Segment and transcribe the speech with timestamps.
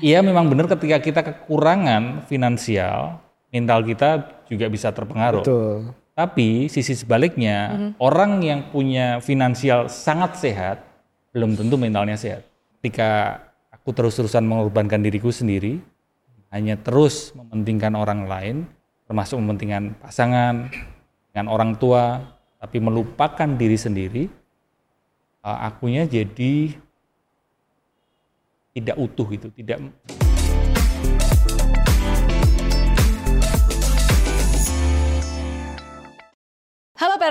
[0.00, 3.20] Iya memang benar ketika kita kekurangan finansial,
[3.52, 5.44] mental kita juga bisa terpengaruh.
[5.44, 5.92] Betul.
[6.16, 10.76] Tapi sisi sebaliknya, orang yang punya finansial sangat sehat,
[11.32, 12.44] belum tentu mentalnya sehat.
[12.80, 13.40] Ketika
[13.72, 15.80] aku terus-terusan mengorbankan diriku sendiri,
[16.52, 18.56] hanya terus mementingkan orang lain,
[19.08, 20.68] termasuk mementingkan pasangan,
[21.30, 22.20] dengan orang tua,
[22.58, 24.24] tapi melupakan diri sendiri,
[25.46, 26.74] uh, akunya jadi
[28.70, 29.78] tidak utuh itu, tidak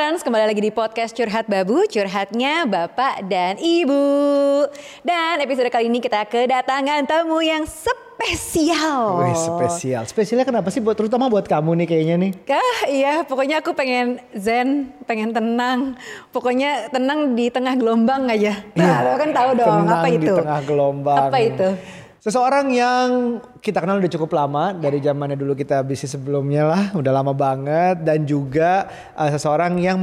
[0.09, 4.65] Parents, kembali lagi di podcast Curhat Babu, curhatnya Bapak dan Ibu.
[5.05, 9.21] Dan episode kali ini kita kedatangan tamu yang spesial.
[9.21, 10.09] Wih, spesial.
[10.09, 12.31] Spesialnya kenapa sih buat terutama buat kamu nih kayaknya nih?
[12.41, 15.93] Kah, iya, pokoknya aku pengen zen, pengen tenang.
[16.33, 18.65] Pokoknya tenang di tengah gelombang aja.
[18.81, 20.33] Nah, lo kan tahu dong Tenang apa di itu?
[20.41, 21.29] tengah gelombang.
[21.29, 21.69] Apa itu?
[22.19, 23.07] Seseorang yang
[23.63, 28.03] kita kenal udah cukup lama dari zamannya dulu kita bisnis sebelumnya lah, udah lama banget
[28.03, 29.95] dan juga uh, seseorang yang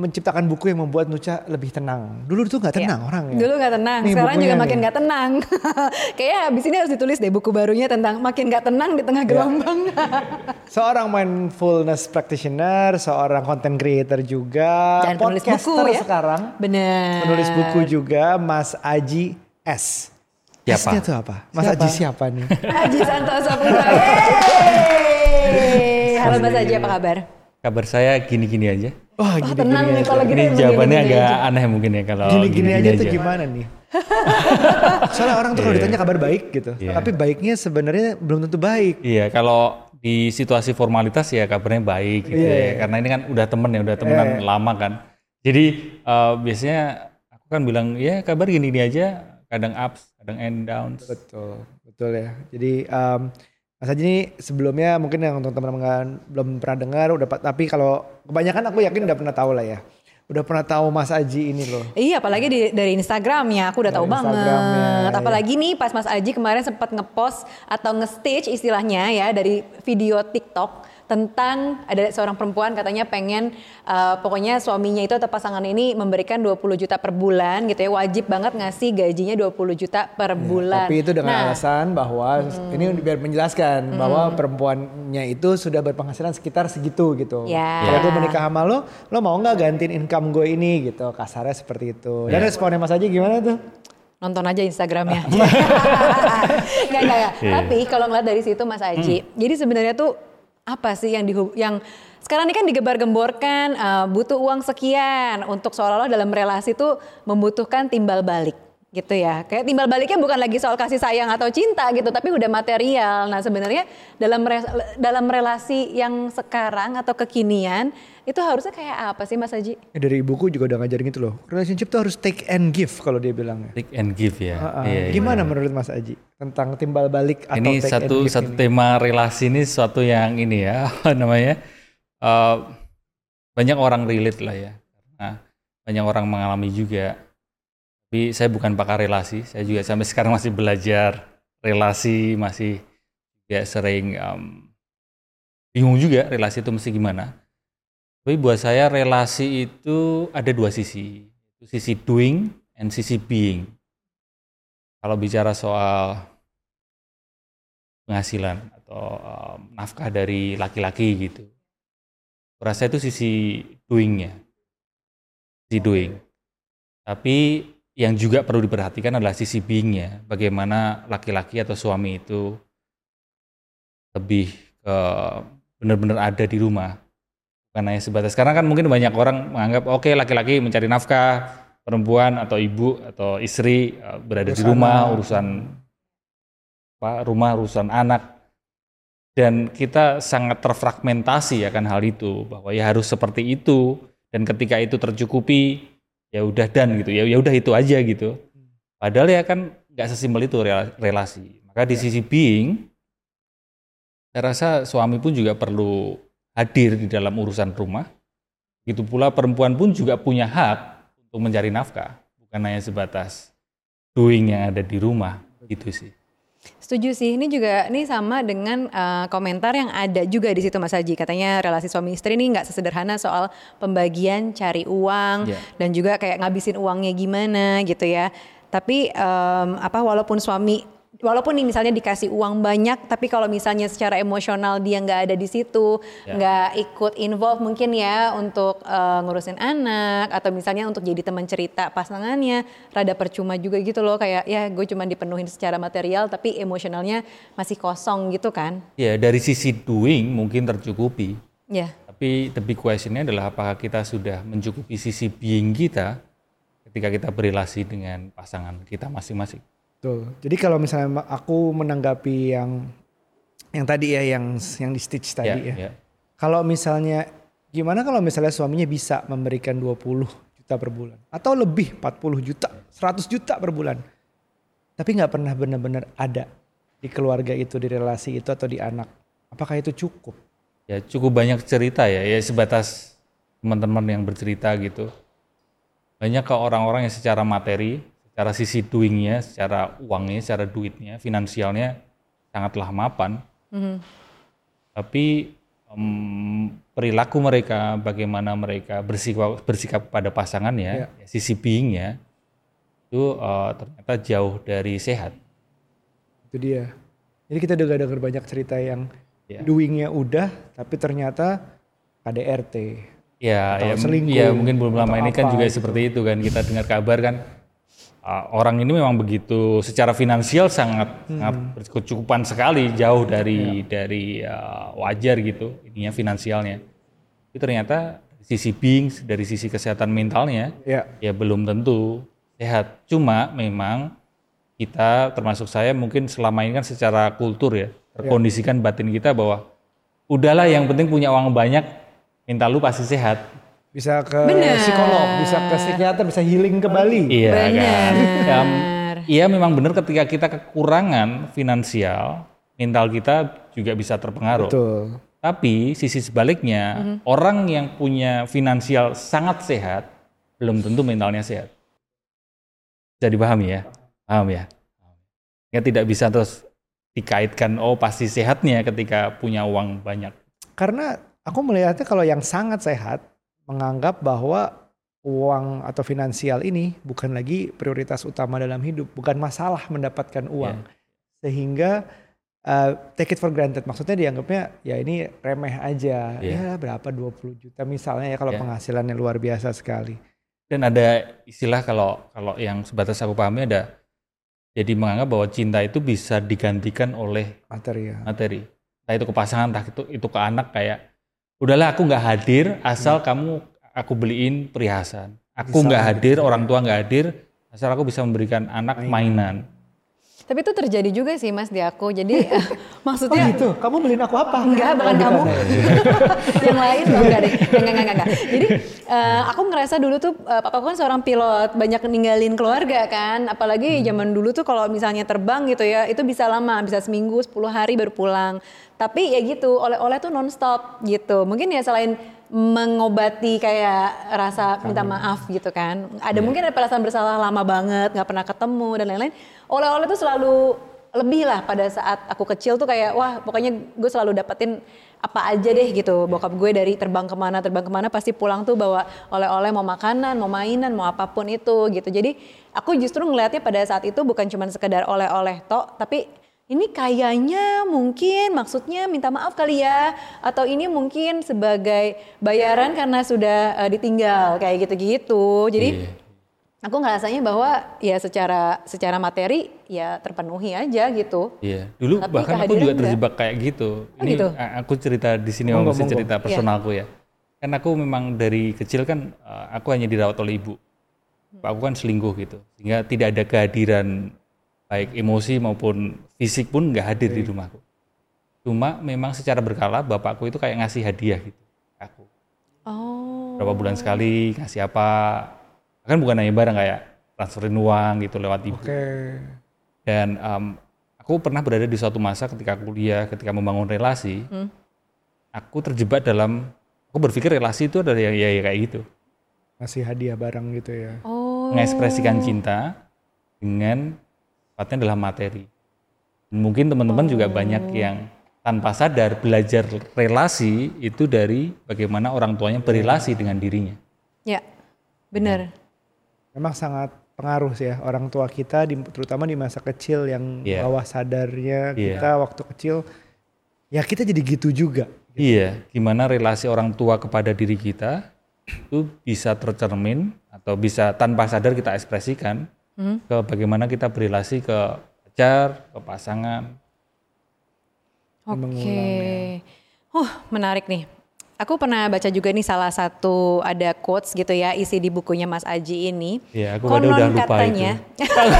[0.00, 2.24] menciptakan buku yang membuat Nucha lebih tenang.
[2.24, 3.36] Dulu tuh nggak tenang orangnya.
[3.36, 3.40] Iya.
[3.44, 5.30] Dulu nggak tenang, Nih sekarang juga makin nggak tenang.
[6.16, 9.08] Kayaknya abis ini harus ditulis deh buku barunya tentang makin nggak tenang di Iya.
[9.12, 9.78] tengah gelombang.
[10.74, 16.00] Seorang mindfulness practitioner, seorang content creator juga, Dan penulis buku podcaster ya.
[16.00, 17.28] sekarang, Bener.
[17.28, 20.16] penulis buku juga, Mas Aji S.
[20.68, 20.90] Siapa?
[20.90, 21.34] S-nya tuh apa?
[21.50, 21.74] Mas Siapa?
[21.74, 22.44] Aji siapa nih?
[22.76, 23.88] Haji Santoso Putra.
[26.18, 27.16] Halo Mas Haji, apa kabar?
[27.58, 28.90] kabar saya gini-gini aja.
[29.14, 30.06] Wah, Wah gini-gini tenang nih aja.
[30.06, 30.38] kalau gitu.
[30.38, 31.46] Ini jawabannya gini-gini agak aja.
[31.48, 33.12] aneh mungkin ya kalau Gini-gini aja tuh aja.
[33.12, 33.66] gimana nih?
[35.16, 35.80] Soalnya orang tuh kalau Iya.
[35.82, 36.72] ditanya kabar baik gitu.
[36.78, 36.92] Iya.
[36.94, 38.94] Tapi baiknya sebenarnya belum tentu baik.
[39.02, 39.60] Iya, kalau
[39.98, 42.72] di situasi formalitas ya kabarnya baik gitu Iya, ya.
[42.78, 44.44] Karena ini kan udah temen ya, udah temenan iya.
[44.44, 44.92] lama kan.
[45.42, 45.64] Jadi
[45.98, 46.78] eh, biasanya
[47.28, 49.06] aku kan bilang ya kabar gini-gini aja,
[49.46, 51.06] kadang ups, kadang end downs.
[51.06, 52.34] Betul, betul ya.
[52.50, 53.20] Jadi em,
[53.78, 58.02] Mas Haji ini sebelumnya mungkin yang untuk teman-teman nggak- belum pernah dengar, udah tapi kalau
[58.26, 59.78] kebanyakan aku yakin udah pernah tahu lah ya.
[60.28, 61.80] Udah pernah tahu Mas Aji ini loh.
[61.96, 65.08] Iya, apalagi di, dari Instagramnya, aku udah tahu Instagramnya, banget.
[65.08, 65.18] iya.
[65.24, 70.84] Apalagi nih pas Mas Aji kemarin sempat ngepost atau nge-stitch istilahnya ya dari video TikTok
[71.08, 76.54] tentang ada seorang perempuan katanya pengen eh, pokoknya suaminya itu atau pasangan ini memberikan 20
[76.76, 80.84] juta per bulan gitu ya wajib banget ngasih gajinya 20 juta per bulan.
[80.84, 86.30] Iya, Tapi itu dengan Nah, alasan bahwa ini biar menjelaskan bahwa perempuannya itu sudah berpenghasilan
[86.30, 87.48] sekitar segitu gitu.
[87.48, 87.82] Ya.
[87.82, 91.08] Kalau gue menikah sama lo, lo mau nggak gantiin income gue ini gitu.
[91.10, 92.28] Kasarnya seperti itu.
[92.28, 92.44] Dan Ya.
[92.44, 93.56] responnya Mas Aji gimana tuh?
[94.18, 95.22] nonton aja Instagramnya.
[95.30, 95.50] Nggak,
[96.90, 97.32] nggak, nggak.
[97.38, 97.52] Iya.
[97.54, 100.18] Tapi kalau ngeliat dari situ Mas Aji, jadi sebenarnya tuh
[100.68, 101.80] apa sih yang dihu- yang
[102.20, 108.20] sekarang ini kan digebar-gemborkan eh, butuh uang sekian untuk seolah-olah dalam relasi tuh membutuhkan timbal
[108.20, 108.54] balik
[108.88, 109.44] gitu ya.
[109.44, 113.28] Kayak timbal baliknya bukan lagi soal kasih sayang atau cinta gitu, tapi udah material.
[113.28, 113.84] Nah, sebenarnya
[114.16, 117.92] dalam re- dalam relasi yang sekarang atau kekinian
[118.28, 119.80] itu harusnya kayak apa sih Mas Haji?
[119.96, 121.34] Ya, dari ibuku juga udah ngajarin gitu loh.
[121.48, 123.72] Relationship tuh harus take and give kalau dia bilang.
[123.72, 124.60] Take and give ya.
[124.60, 124.84] Ah, ah.
[124.84, 125.14] Iya, iya.
[125.16, 128.58] Gimana menurut Mas Aji tentang timbal balik atau ini take satu and give satu ini?
[128.60, 131.56] tema relasi ini suatu yang ini ya apa namanya
[132.20, 132.56] eh,
[133.56, 135.28] banyak orang relate lah ya karena
[135.88, 137.18] banyak orang mengalami juga
[138.08, 141.26] tapi saya bukan pakar relasi saya juga sampai sekarang masih belajar
[141.58, 142.78] relasi masih
[143.50, 144.70] ya sering em,
[145.74, 147.34] bingung juga relasi itu mesti gimana
[148.28, 151.24] tapi buat saya relasi itu ada dua sisi
[151.64, 153.64] sisi doing and sisi being
[155.00, 156.28] kalau bicara soal
[158.04, 161.48] penghasilan atau um, nafkah dari laki-laki gitu.
[162.60, 164.36] Rasa itu sisi doingnya,
[165.64, 166.12] sisi doing.
[167.08, 167.64] Tapi
[167.96, 170.20] yang juga perlu diperhatikan adalah sisi beingnya.
[170.28, 172.60] Bagaimana laki-laki atau suami itu
[174.12, 174.52] lebih
[174.84, 174.96] ke
[175.80, 177.07] benar-benar ada di rumah.
[177.78, 178.34] Bukan hanya sebatas.
[178.34, 181.46] Karena kan mungkin banyak orang menganggap oke laki-laki mencari nafkah,
[181.86, 185.14] perempuan atau ibu atau istri uh, berada di Urus rumah, anak.
[185.14, 185.46] urusan
[186.98, 188.34] apa, rumah, urusan anak.
[189.30, 193.94] Dan kita sangat terfragmentasi akan hal itu bahwa ya harus seperti itu
[194.34, 195.86] dan ketika itu tercukupi
[196.34, 198.42] ya udah dan gitu ya ya udah itu aja gitu.
[198.98, 201.62] Padahal ya kan nggak sesimpel itu rela- relasi.
[201.62, 202.90] Maka di sisi being
[204.34, 206.18] saya rasa suami pun juga perlu
[206.58, 208.10] hadir di dalam urusan rumah.
[208.82, 210.78] Begitu pula perempuan pun juga punya hak
[211.30, 213.54] untuk mencari nafkah, bukan hanya sebatas
[214.10, 215.38] doing yang ada di rumah
[215.70, 216.10] gitu sih.
[216.82, 220.90] Setuju sih, ini juga ini sama dengan eh, komentar yang ada juga di situ Mas
[220.90, 221.14] Haji.
[221.14, 223.46] Katanya relasi suami istri ini nggak sesederhana soal
[223.78, 225.60] pembagian cari uang Ya.
[225.78, 228.34] dan juga kayak ngabisin uangnya gimana gitu ya.
[228.68, 230.82] Tapi em, apa walaupun suami
[231.18, 235.48] walaupun nih misalnya dikasih uang banyak, tapi kalau misalnya secara emosional dia nggak ada di
[235.50, 236.34] situ, Ya.
[236.36, 241.90] nggak ikut involve mungkin ya untuk eh, ngurusin anak atau misalnya untuk jadi teman cerita
[241.90, 242.62] pasangannya,
[242.94, 247.26] rada percuma juga gitu loh kayak ya gue cuma dipenuhin secara material tapi emosionalnya
[247.58, 248.78] masih kosong gitu kan?
[248.94, 251.34] Ya dari sisi doing mungkin tercukupi,
[251.68, 256.16] Ya, tapi the big questionnya adalah apakah kita sudah mencukupi sisi being kita
[256.88, 259.60] ketika kita berrelasi dengan pasangan kita masing-masing.
[259.98, 260.30] Betul.
[260.38, 262.86] Jadi kalau misalnya aku menanggapi yang
[263.74, 265.74] yang tadi ya yang yang di stitch tadi ya.
[265.74, 265.90] ya.
[266.38, 267.26] Kalau misalnya
[267.74, 270.22] gimana kalau misalnya suaminya bisa memberikan 20
[270.54, 273.98] juta per bulan atau lebih 40 juta, 100 juta per bulan.
[274.94, 276.46] Tapi nggak pernah benar-benar ada
[276.98, 279.06] di keluarga itu, di relasi itu atau di anak.
[279.50, 280.34] Apakah itu cukup?
[280.88, 283.14] ya cukup banyak cerita ya, ya sebatas
[283.60, 285.12] teman-teman yang bercerita gitu.
[286.18, 288.02] Banyak ke orang-orang yang secara materi,
[288.38, 291.98] secara sisi doingnya, secara uangnya, secara duitnya, finansialnya
[292.54, 293.42] sangatlah mapan.
[294.94, 295.50] Tapi
[295.90, 302.22] em, perilaku mereka, bagaimana mereka bersikap bersikap pada pasangannya, ya, sisi beingnya
[303.10, 305.34] itu eh, ternyata jauh dari sehat.
[306.46, 306.94] Itu dia.
[307.50, 309.10] Jadi kita udah dengar banyak cerita yang
[309.50, 309.64] Ya.
[309.66, 311.58] doingnya udah, tapi ternyata
[312.22, 313.00] KDRT.
[313.42, 315.80] Ya, Atau ya, selingkuh, ya mungkin belum lama ini kan juga gitu.
[315.82, 317.34] seperti itu kan kita dengar kabar kan
[318.20, 321.38] uh, orang ini memang begitu secara finansial sangat Hmm.
[321.40, 324.04] sangat berkecukupan sekali jauh dari Ya.
[324.04, 326.78] dari uh, wajar gitu ininya finansialnya.
[327.48, 332.24] Tapi ternyata sisi being dari sisi kesehatan mentalnya Ya, ya belum tentu
[332.56, 333.04] sehat.
[333.04, 334.14] Cuma memang
[334.78, 339.66] kita termasuk saya mungkin selama ini kan secara kultur ya terkondisikan batin kita bahwa
[340.26, 341.82] udahlah yang penting punya uang banyak
[342.46, 343.42] mental lu pasti sehat.
[343.92, 344.76] Bisa ke Bener.
[344.78, 347.24] psikolog, bisa ke psikiater, bisa healing ke Bali.
[347.32, 348.12] Iya kan.
[348.14, 348.46] Benar.
[348.48, 348.70] Em,
[349.28, 352.48] Iya memang benar ketika kita kekurangan finansial,
[352.80, 354.72] mental kita juga bisa terpengaruh.
[354.72, 355.20] Betul.
[355.38, 360.08] Tapi sisi sebaliknya, orang yang punya finansial sangat sehat,
[360.56, 361.68] belum tentu mentalnya sehat.
[363.20, 363.80] Bisa dipahami ya?
[364.24, 364.64] Paham ya?
[365.68, 366.64] Ya tidak bisa terus
[367.12, 370.32] dikaitkan, oh pasti sehatnya ketika punya uang banyak.
[370.72, 373.20] Karena aku melihatnya kalau yang sangat sehat
[373.68, 374.88] menganggap bahwa
[375.20, 380.88] uang atau finansial ini bukan lagi prioritas utama dalam hidup, bukan masalah mendapatkan uang.
[381.38, 382.08] Sehingga
[382.64, 383.84] uh, take it for granted.
[383.84, 386.40] Maksudnya dianggapnya ya ini remeh aja.
[386.40, 386.80] Ya Iya.
[386.80, 388.60] berapa 20 juta misalnya ya kalau Iya.
[388.64, 390.16] penghasilannya luar biasa sekali.
[390.68, 394.00] Dan ada istilah kalau kalau yang sebatas aku pahami ada
[394.76, 398.16] jadi menganggap bahwa cinta itu bisa digantikan oleh Materi ya.
[398.24, 398.60] materi.
[399.04, 400.98] Entah itu ke pasangan, entah itu itu ke anak kayak
[401.58, 403.62] udahlah aku nggak hadir asal kamu
[403.94, 405.34] aku beliin perhiasan.
[405.58, 407.24] Aku nggak hadir, orang tua nggak hadir
[407.74, 409.66] asal aku bisa memberikan anak mainan.
[410.48, 412.08] Tapi itu terjadi juga sih Mas di aku.
[412.08, 412.64] Jadi eh,
[413.06, 414.64] maksudnya Itu, kamu beliin aku apa?
[414.64, 415.40] Enggak, bukan kamu.
[416.72, 417.52] yang lain enggak deh.
[417.68, 418.28] Enggak, enggak, enggak.
[418.48, 418.66] Jadi
[419.04, 423.44] eh, aku ngerasa dulu tuh eh, papa kan seorang pilot, banyak ninggalin keluarga kan.
[423.52, 427.52] Apalagi zaman dulu tuh kalau misalnya terbang gitu ya, itu bisa lama, bisa seminggu, 10
[427.68, 428.64] hari baru pulang.
[428.96, 431.44] Tapi ya gitu, oleh-oleh tuh nonstop gitu.
[431.44, 432.16] Mungkin ya selain
[432.48, 436.08] mengobati kayak rasa minta maaf gitu kan.
[436.24, 439.34] Ada mungkin ada perasaan bersalah lama banget, nggak pernah ketemu dan lain-lain.
[439.68, 440.56] Oleh-oleh tuh selalu
[441.08, 444.80] lebih lah pada saat aku kecil tuh kayak wah pokoknya gue selalu dapetin
[445.20, 446.24] apa aja deh gitu.
[446.24, 449.84] Bokap gue dari terbang ke mana terbang ke mana pasti pulang tuh bawa oleh-oleh mau
[449.84, 452.08] makanan mau mainan mau apa pun itu gitu.
[452.08, 452.36] Jadi
[452.72, 456.28] aku justru ngelihatnya pada saat itu bukan cuma sekedar oleh-oleh tok tapi
[456.68, 460.12] ini kayaknya mungkin maksudnya minta maaf kali ya
[460.44, 466.10] atau ini mungkin sebagai bayaran karena sudah eh, ditinggal kayak gitu-gitu jadi Iya.
[466.84, 471.56] aku ngerasanya bahwa ya secara secara materi ya terpenuhi aja gitu.
[471.58, 473.00] Iya, dulu Tapi bahkan aku juga enggak.
[473.02, 473.90] terjebak kayak gitu.
[474.04, 474.46] Oh, Ini gitu?
[474.54, 476.14] aku cerita di sini Monggo, masih monggo.
[476.14, 477.04] cerita personalku ya.
[477.58, 480.78] Kan aku memang dari kecil kan uh, aku hanya dirawat oleh ibu.
[481.58, 484.30] Aku kan selingkuh gitu, sehingga tidak ada kehadiran
[484.88, 487.78] baik emosi maupun fisik pun nggak hadir di rumahku.
[488.64, 491.60] Cuma memang secara berkala bapakku itu kayak ngasih hadiah gitu
[491.96, 492.24] ke aku.
[492.88, 493.60] Oh.
[493.60, 495.08] Berapa bulan sekali ngasih apa?
[496.08, 497.00] Kan bukan hanya barang kayak
[497.36, 498.80] transferin uang gitu lewat ibu.
[498.80, 499.04] Oke.
[500.08, 500.64] Dan em,
[501.20, 504.48] aku pernah berada di suatu masa ketika kuliah, ketika membangun relasi,
[505.52, 506.64] aku terjebak dalam,
[507.12, 509.00] aku berpikir relasi itu adalah ya, ya, ya kayak gitu,
[509.78, 511.12] Ngasih hadiah barang gitu ya.
[511.22, 511.70] Oh.
[511.70, 512.96] mengekspresikan cinta
[513.62, 514.16] dengan
[514.78, 515.66] sifatnya dalam materi.
[516.54, 518.30] Mungkin teman-teman juga banyak yang
[518.62, 519.82] tanpa sadar belajar
[520.14, 523.98] relasi itu dari bagaimana orang tuanya berrelasi dengan dirinya.
[524.46, 524.62] Ya.
[525.34, 525.74] Benar.
[526.54, 530.86] Memang sangat pengaruh sih ya orang tua kita di, terutama di masa kecil yang Iya.
[530.86, 532.14] bawah sadarnya Iya.
[532.22, 532.96] kita waktu kecil
[533.90, 535.10] ya kita jadi gitu juga.
[535.34, 538.30] Iya, gimana relasi orang tua kepada diri kita
[538.66, 542.66] itu bisa tercermin atau bisa tanpa sadar kita ekspresikan
[542.98, 544.78] ke bagaimana kita berrelasi ke
[545.22, 546.74] pacar, ke pasangan.
[548.42, 549.62] Oke.
[550.10, 551.06] Huh, menarik nih.
[551.58, 555.66] Aku pernah baca juga nih salah satu ada quotes gitu ya isi di bukunya Mas
[555.66, 556.38] Aji ini.
[556.54, 557.98] Iya, aku pada udah lupa katanya,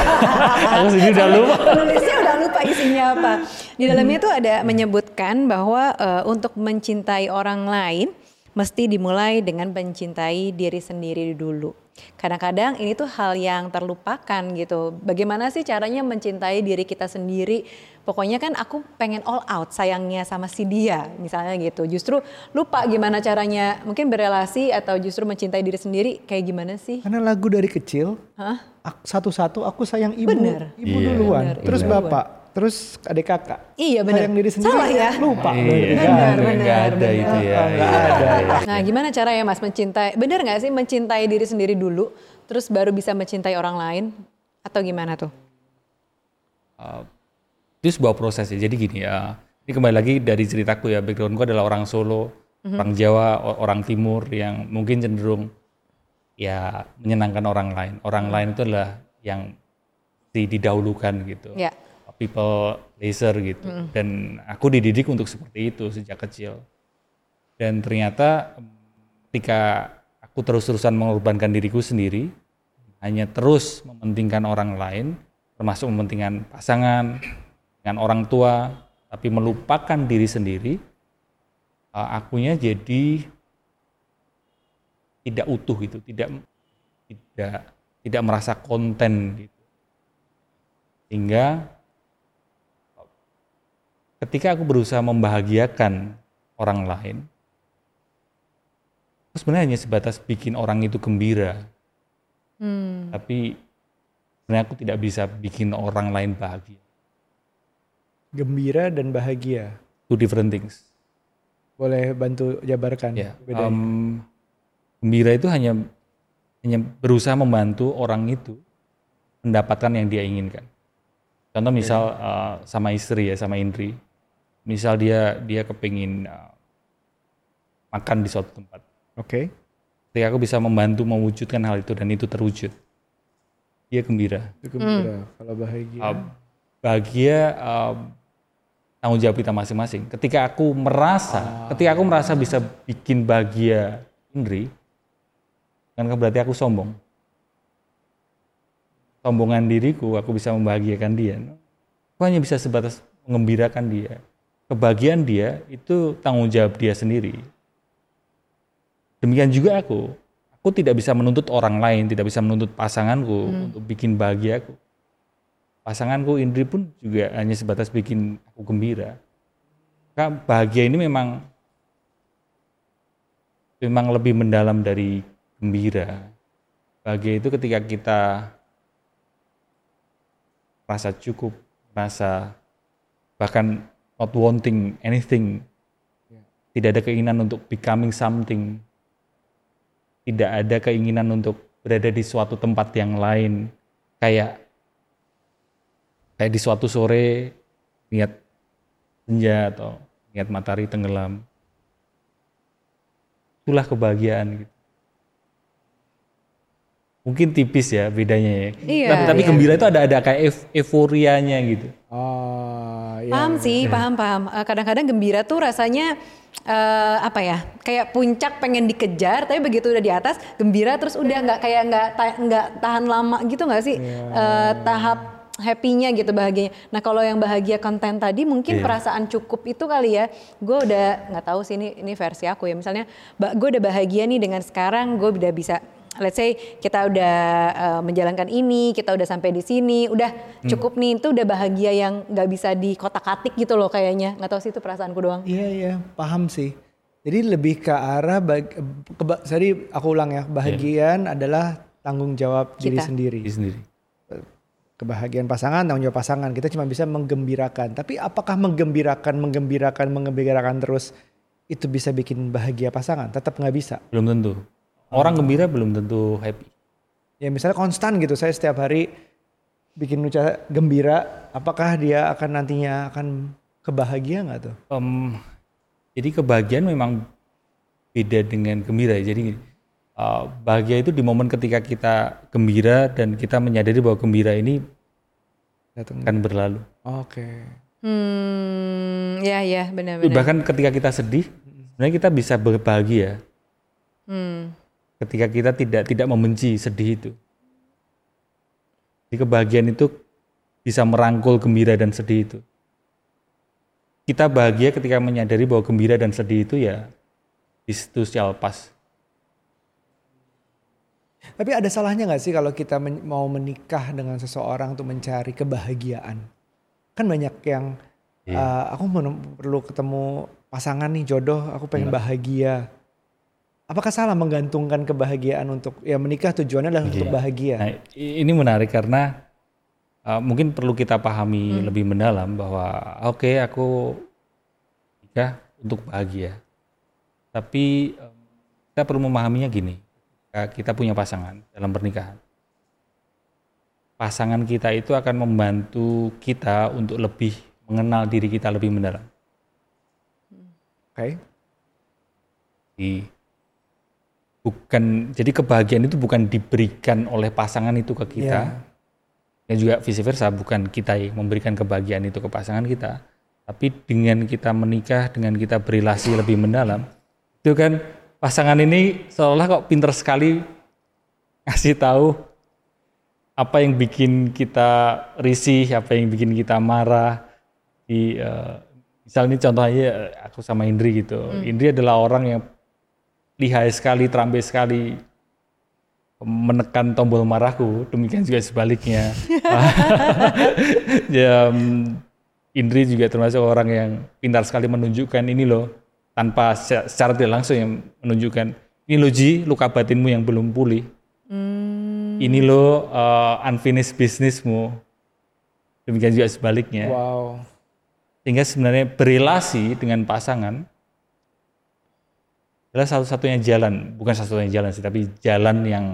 [0.75, 1.55] Aku sendiri udah lupa.
[1.63, 3.33] Penulisnya udah lupa isinya apa.
[3.79, 8.11] Di dalamnya tuh ada menyebutkan bahwa eh, untuk mencintai orang lain
[8.59, 11.71] mesti dimulai dengan mencintai diri sendiri dulu.
[12.17, 14.97] Kadang-kadang ini tuh hal yang terlupakan gitu.
[15.03, 17.65] Bagaimana sih caranya mencintai diri kita sendiri?
[18.09, 21.85] Pokoknya kan aku pengen all out sayangnya sama si dia misalnya gitu.
[21.85, 22.25] Justru
[22.57, 27.05] lupa gimana caranya mungkin berelasi atau justru mencintai diri sendiri kayak gimana sih?
[27.05, 28.17] Karena lagu dari kecil
[29.05, 30.73] satu-satu aku sayang ibu, Bener.
[30.81, 31.09] ibu Iya.
[31.13, 33.61] duluan, Bener, terus ibu bapak, terus adik kakak.
[33.75, 34.27] Iya benar.
[34.27, 35.11] Sayang diri sendiri Salah ya?
[35.17, 35.51] lupa.
[35.55, 36.43] Iya, Benar, ada.
[36.43, 37.13] benar, ada benar.
[37.15, 37.43] itu ya.
[37.43, 38.27] Iya, ada.
[38.43, 38.59] iya.
[38.67, 40.17] Nah, gimana caranya Mas mencintai?
[40.17, 42.11] Bener nggak sih mencintai diri sendiri dulu,
[42.45, 44.05] terus baru bisa mencintai orang lain,
[44.61, 45.31] atau gimana tuh?
[46.79, 47.03] Uh,
[47.81, 48.59] itu sebuah proses ya.
[48.59, 52.31] Jadi gini ya, ini kembali lagi dari ceritaku ya, backgroundku adalah orang Solo,
[52.63, 55.49] orang Jawa, orang Timur yang mungkin cenderung
[56.35, 57.95] ya menyenangkan orang lain.
[58.03, 59.55] Orang lain itu adalah yang
[60.31, 61.51] di- didahulukan gitu.
[61.59, 61.75] Ya.
[62.19, 63.67] People pleaser gitu.
[63.95, 66.59] Dan aku dididik untuk seperti itu sejak kecil.
[67.55, 68.67] Dan ternyata em,
[69.31, 72.31] ketika aku terus-terusan mengorbankan diriku sendiri,
[72.99, 75.07] hanya terus mementingkan orang lain,
[75.55, 77.23] termasuk mementingkan pasangan,
[77.83, 78.75] dengan orang tua,
[79.09, 80.75] tapi melupakan diri sendiri,
[81.95, 83.25] uh, akunya jadi
[85.23, 86.29] tidak utuh gitu, tidak
[87.09, 87.73] tidak
[88.05, 89.63] tidak merasa konten gitu.
[91.09, 91.65] Sehingga
[94.19, 96.15] ketika aku berusaha membahagiakan
[96.59, 97.17] orang lain,
[99.31, 101.67] aku sebenarnya hanya sebatas bikin orang itu gembira,
[102.59, 103.15] Hmm.
[103.15, 103.55] tapi
[104.43, 106.81] sebenarnya aku tidak bisa bikin orang lain bahagia.
[108.35, 109.79] Gembira dan bahagia.
[110.11, 110.85] Two different things.
[111.79, 113.71] Boleh bantu jabarkan Ya, bedanya?
[113.71, 113.79] em,
[114.99, 115.79] gembira itu hanya
[116.67, 118.59] hanya berusaha membantu orang itu
[119.47, 120.67] mendapatkan yang dia inginkan.
[121.55, 123.95] Contoh misal eh, sama istri ya, sama Indri.
[124.69, 126.51] Misal dia dia kepingin eh,
[127.89, 128.85] makan di suatu tempat.
[129.17, 129.49] Oke.
[130.13, 132.73] Ketika aku bisa membantu mewujudkan hal itu dan itu terwujud,
[133.89, 134.53] dia gembira.
[134.61, 135.25] Itu gembira.
[135.41, 136.01] Kalau bahagia.
[136.01, 136.17] Uh,
[136.79, 137.97] bahagia um,
[139.01, 140.07] tanggung jawab kita masing-masing.
[140.11, 144.69] Ketika aku merasa, ketika aku merasa bisa bikin bahagia Indri,
[145.97, 146.93] kan berarti aku sombong.
[149.25, 151.37] Sombongan diriku, aku bisa membahagiakan dia.
[152.17, 154.23] Aku hanya bisa sebatas mengembirakan dia.
[154.69, 157.41] Kebahagiaan dia itu tanggung jawab dia sendiri.
[159.25, 160.13] Demikian juga aku.
[160.61, 164.77] Aku tidak bisa menuntut orang lain, tidak bisa menuntut pasanganku untuk bikin bahagia aku
[165.89, 169.17] pasanganku Indri pun juga hanya sebatas bikin aku gembira.
[170.13, 171.41] Kak, bahagia ini memang
[173.81, 175.25] memang lebih mendalam dari
[175.57, 176.29] gembira.
[177.01, 178.21] Bahagia itu ketika kita
[180.85, 181.57] merasa cukup,
[181.97, 182.53] merasa
[183.41, 183.81] bahkan
[184.19, 185.63] not wanting anything.
[186.75, 188.83] Tidak ada keinginan untuk becoming something.
[190.27, 193.73] Tidak ada keinginan untuk berada di suatu tempat yang lain.
[194.19, 194.61] Kayak
[196.39, 197.55] kayak di suatu sore
[198.11, 198.37] lihat
[199.27, 199.99] senja atau
[200.33, 201.43] lihat matahari tenggelam
[203.69, 204.78] itulah kebahagiaan gitu
[207.29, 209.47] mungkin tipis ya bedanya ya Iya, tapi, tapi iya.
[209.47, 213.29] gembira itu ada ada kayak euf- euforianya gitu Oh, ya.
[213.29, 214.49] Paham sih, paham paham.
[214.49, 216.17] Eh, Kadang-kadang gembira tuh rasanya
[216.65, 217.59] eh, apa ya?
[217.79, 222.07] Kayak puncak pengen dikejar, tapi begitu udah di atas gembira terus udah nggak kayak nggak
[222.15, 224.01] ta- nggak tahan lama gitu nggak sih?
[224.01, 225.19] Eh, tahap
[225.59, 226.73] happy-nya gitu bahagianya.
[226.89, 228.85] Nah kalau yang bahagia konten tadi mungkin Iya.
[228.85, 230.33] perasaan cukup itu kali ya.
[230.57, 232.75] Gue udah nggak tahu sih ini ini versi aku ya.
[232.75, 233.05] Misalnya,
[233.37, 235.83] gue udah bahagia nih dengan sekarang gue udah bisa
[236.19, 237.37] let's say kita udah
[237.75, 242.27] uh, menjalankan ini, kita udah sampai di sini, udah cukup nih, itu udah bahagia yang
[242.29, 244.35] nggak bisa dikotak-katik gitu loh kayaknya.
[244.39, 245.43] Nggak tahu sih itu perasaanku doang.
[245.47, 246.75] Iya iya paham sih.
[247.27, 248.73] Jadi lebih ke arah bag,
[249.19, 253.07] keba, sorry aku ulang ya bahagian adalah tanggung jawab diri Kita.
[253.11, 253.41] sendiri.
[253.43, 253.81] Diri sendiri
[254.99, 256.51] Kebahagiaan pasangan tanggung jawab pasangan.
[256.51, 257.95] Kita cuma bisa menggembirakan.
[257.95, 261.15] Tapi apakah menggembirakan, menggembirakan, menggembirakan terus
[261.71, 263.31] itu bisa bikin bahagia pasangan?
[263.31, 264.03] Tetap nggak bisa.
[264.11, 264.78] belum tentu
[265.11, 266.67] orang gembira belum tentu happy
[267.39, 269.09] ya misalnya konstan gitu saya setiap hari
[269.99, 273.51] bikin Nucha gembira, apakah dia akan nantinya akan
[273.83, 274.75] kebahagia nggak tuh?
[274.95, 275.35] Em,
[276.15, 277.27] jadi kebahagiaan memang
[278.15, 279.19] beda dengan gembira.
[279.19, 279.35] ya.
[279.35, 279.59] Jadi
[280.15, 282.15] uh, bahagia itu di momen ketika kita
[282.55, 284.79] gembira dan kita menyadari bahwa gembira ini
[285.99, 286.23] Datang.
[286.23, 286.81] akan berlalu.
[287.03, 287.67] Oke.
[287.99, 290.31] Hmm, ya ya benar-benar.
[290.31, 291.51] Bahkan ketika kita sedih,
[291.91, 293.43] sebenarnya kita bisa berbahagia
[294.29, 294.77] Hmm.
[295.19, 297.31] Ketika kita tidak tidak membenci sedih itu.
[299.29, 300.09] Jadi kebahagiaan itu
[300.81, 302.59] bisa merangkul gembira dan sedih itu.
[304.25, 307.09] Kita bahagia ketika menyadari bahwa gembira dan sedih itu ya
[307.89, 308.93] itu shall pass.
[311.57, 316.39] Tapi ada salahnya nggak sih kalau kita men- mau menikah dengan seseorang untuk mencari kebahagiaan?
[317.17, 317.97] Kan banyak yang
[318.49, 318.57] Iya.
[318.57, 319.05] "Ah, aku
[319.61, 322.89] perlu ketemu pasangan nih jodoh, aku pengen bahagia.
[323.89, 327.33] Apakah salah menggantungkan kebahagiaan untuk ya menikah tujuannya adalah untuk Iya.
[327.33, 327.77] bahagia?
[327.81, 329.49] Nah, ini menarik karena
[330.29, 334.13] uh, mungkin perlu kita pahami lebih mendalam bahwa oke aku
[335.25, 336.61] nikah untuk bahagia.
[337.49, 338.37] Tapi um,
[338.93, 339.97] kita perlu memahaminya gini.
[340.49, 342.37] ketika Kita punya pasangan dalam pernikahan.
[344.19, 347.55] Pasangan kita itu akan membantu kita untuk lebih
[347.87, 349.23] mengenal diri kita lebih mendalam.
[351.15, 351.39] Oke.
[352.99, 353.38] Jadi,
[354.69, 358.61] bukan jadi kebahagiaan itu bukan diberikan oleh pasangan itu ke kita.
[358.69, 358.87] Iya.
[359.69, 363.21] Dan juga vice versa, bukan kita yang memberikan kebahagiaan itu ke pasangan kita,
[363.69, 367.05] tapi dengan kita menikah, dengan kita berrelasi lebih mendalam,
[367.61, 368.01] itu kan
[368.41, 370.65] pasangan ini seolah kok pinter sekali
[371.69, 372.33] ngasih tahu
[373.53, 377.45] apa yang bikin kita risih, apa yang bikin kita marah.
[378.09, 378.75] Di eh,
[379.29, 381.53] misalnya contohnya eh, aku sama Indri gitu.
[381.61, 382.63] Indri adalah orang yang
[383.59, 385.19] lihai sekali, terampil sekali
[386.39, 389.35] menekan tombol marahku, demikian juga sebaliknya.
[391.35, 392.15] ya, mm,
[392.79, 395.91] Indri juga termasuk orang yang pintar sekali menunjukkan ini loh,
[396.39, 397.91] tanpa se- secara tidak langsung yang
[398.23, 398.71] menunjukkan
[399.11, 401.03] ini loh Ji, luka batinmu yang belum pulih.
[402.39, 404.93] Ini loh uh, unfinished bisnismu.
[406.05, 407.09] Demikian juga sebaliknya.
[407.09, 407.59] Wow.
[408.45, 410.85] Sehingga sebenarnya berrelasi dengan pasangan
[412.89, 416.07] adalah satu-satunya jalan, bukan satu-satunya jalan sih, tapi jalan yang